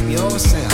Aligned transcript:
yourself. 0.08 0.67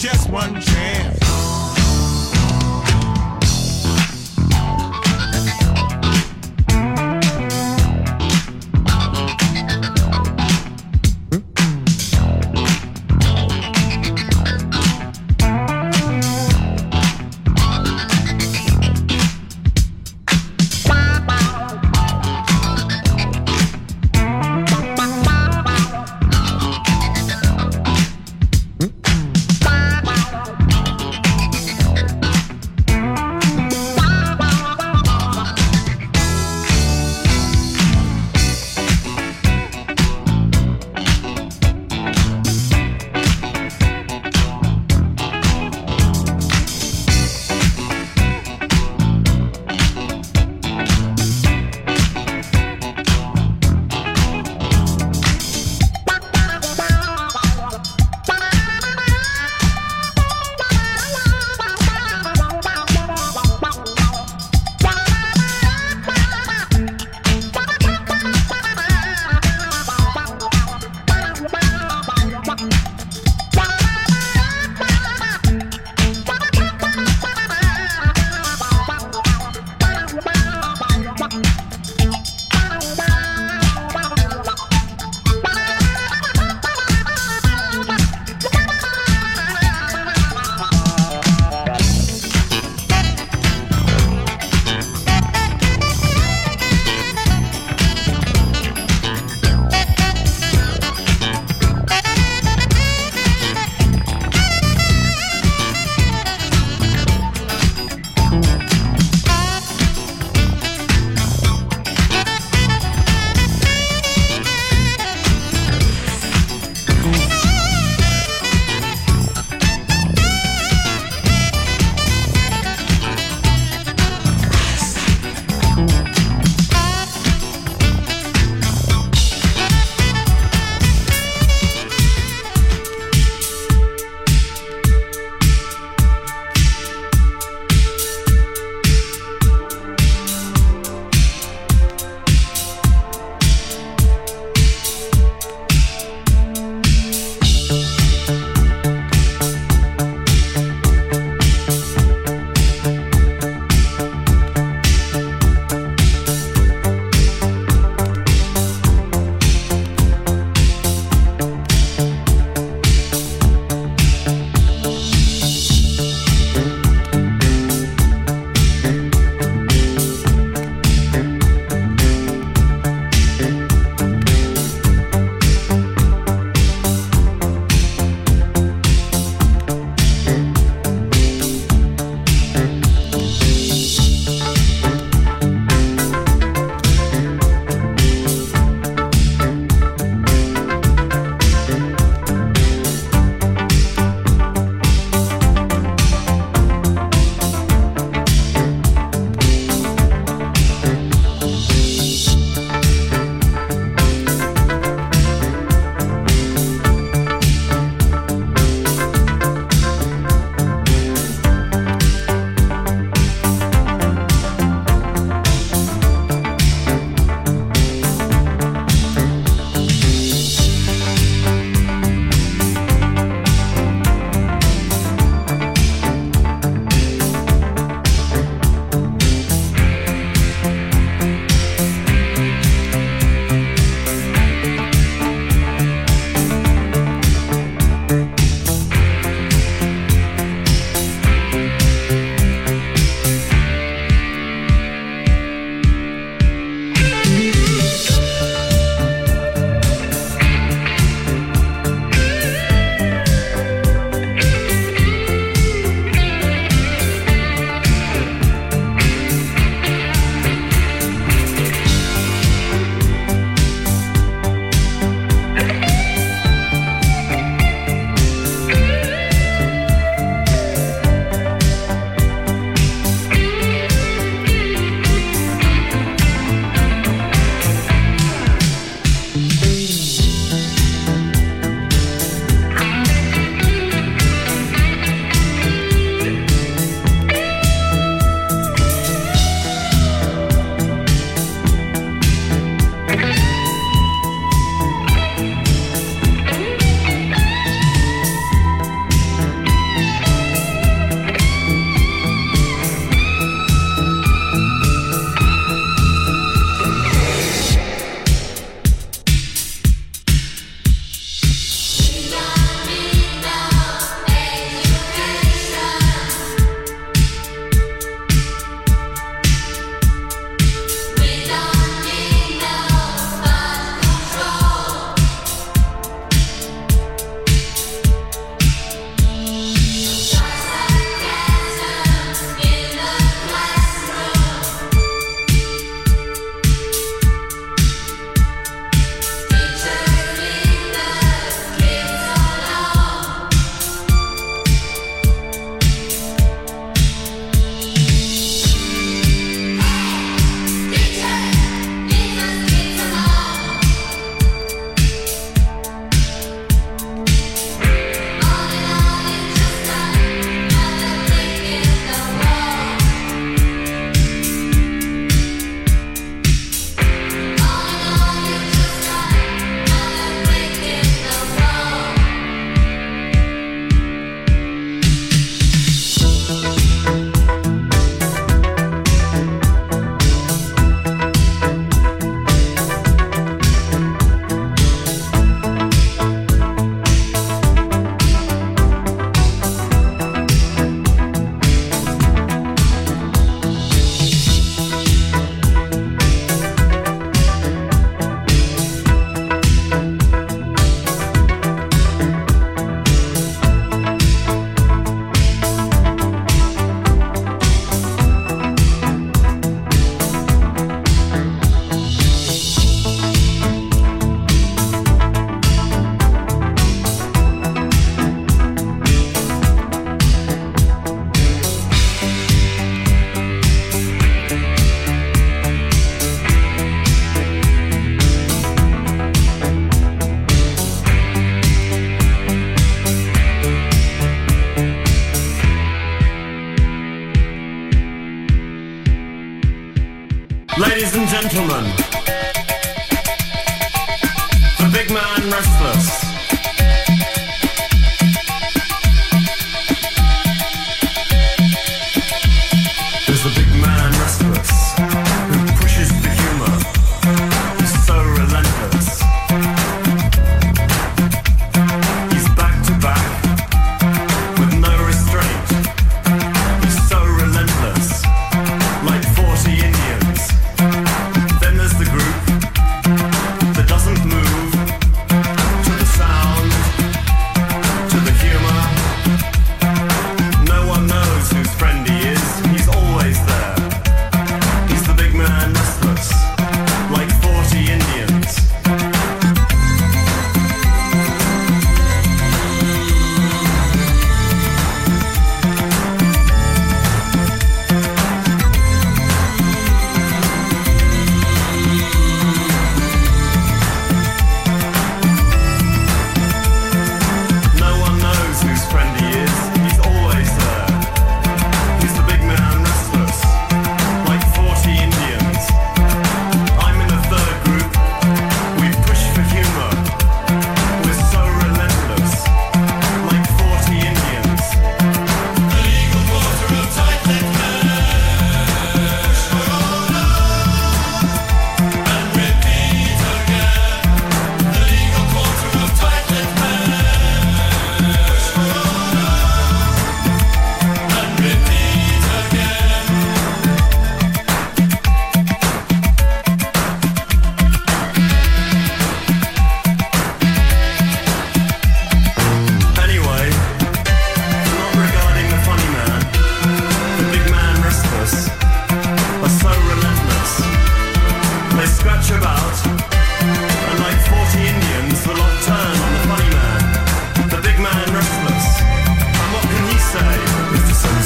just 0.00 0.30
one 0.30 0.58
chance. 0.62 0.99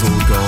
all 0.05 0.29
gone. 0.29 0.44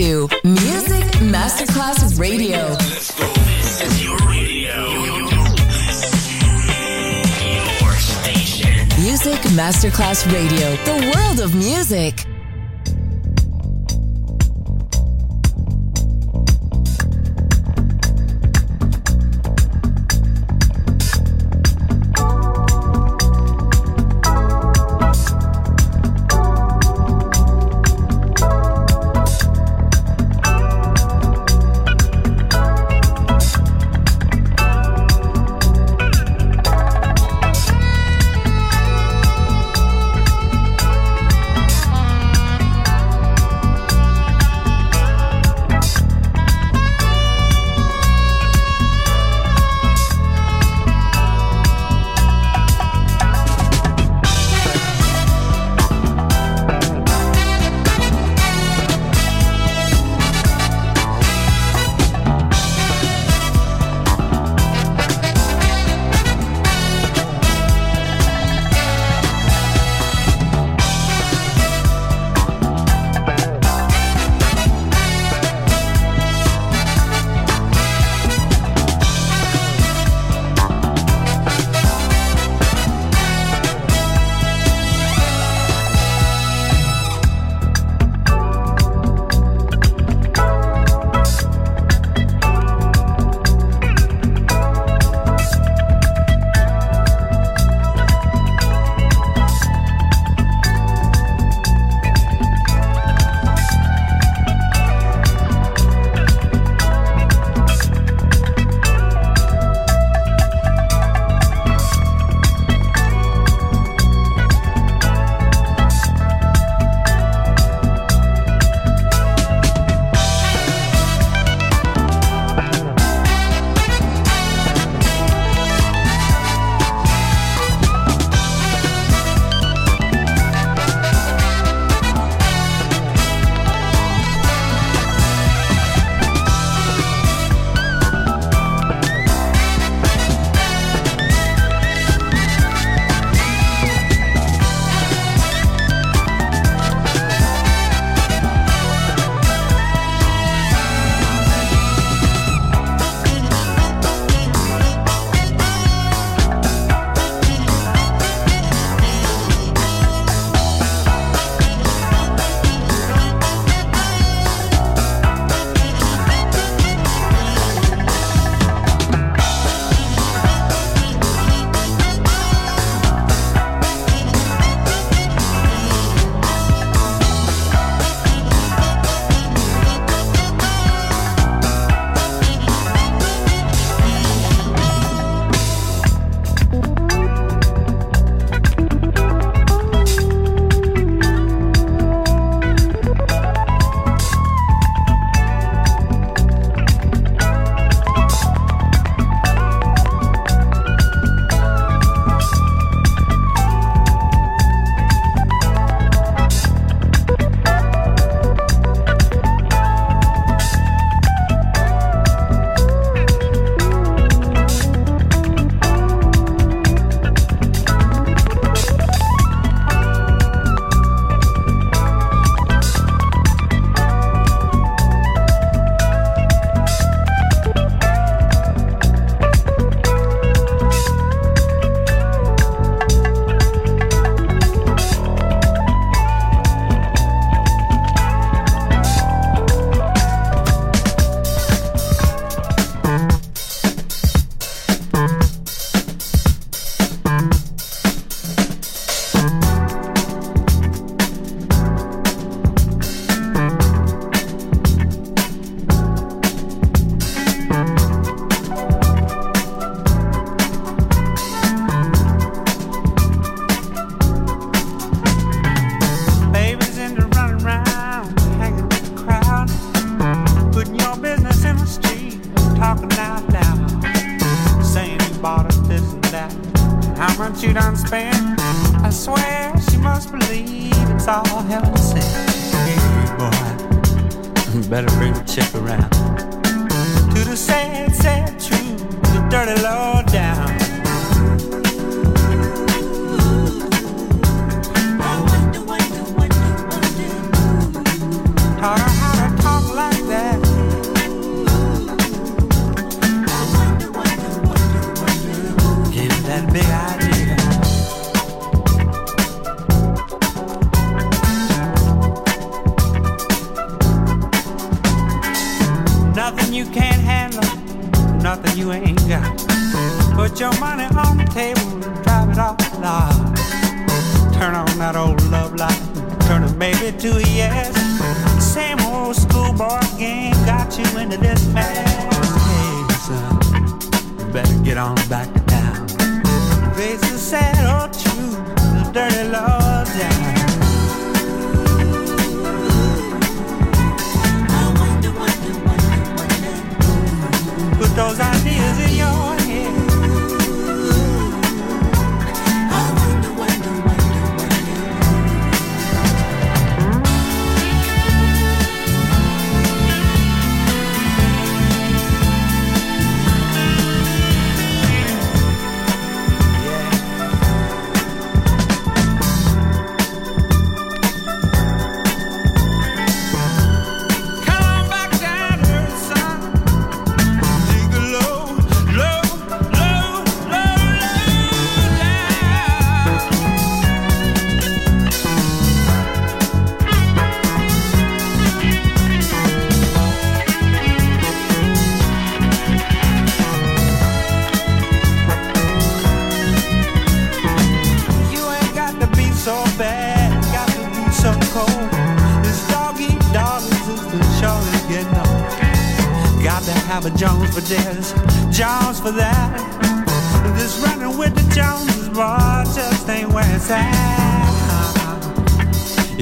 to 0.00 0.28
Music 0.44 1.04
Masterclass 1.20 2.18
Radio. 2.18 2.56
Let's 2.56 3.12
go. 3.18 3.26
This 3.44 3.82
is 3.82 4.02
your 4.02 4.16
radio. 4.26 4.88
Your 7.52 7.92
station. 7.96 8.88
Music 8.98 9.38
Masterclass 9.52 10.24
Radio 10.32 10.69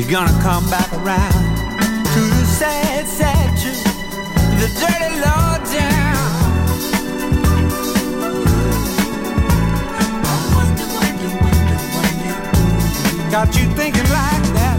You're 0.09 0.21
gonna 0.21 0.43
come 0.43 0.65
back 0.71 0.91
around 0.95 1.33
to 1.33 2.21
the 2.21 2.47
sad, 2.47 3.07
sad 3.07 3.59
truth, 3.59 3.85
the 4.59 4.69
dirty 4.81 5.21
law 5.21 5.59
down. 5.71 6.17
Got 13.31 13.55
you 13.55 13.69
thinking 13.75 14.09
like 14.11 14.45
that. 14.55 14.78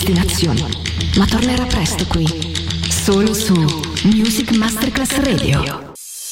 Destinazioni, 0.00 0.64
ma 1.16 1.26
tornerà 1.26 1.66
presto 1.66 2.06
qui, 2.06 2.39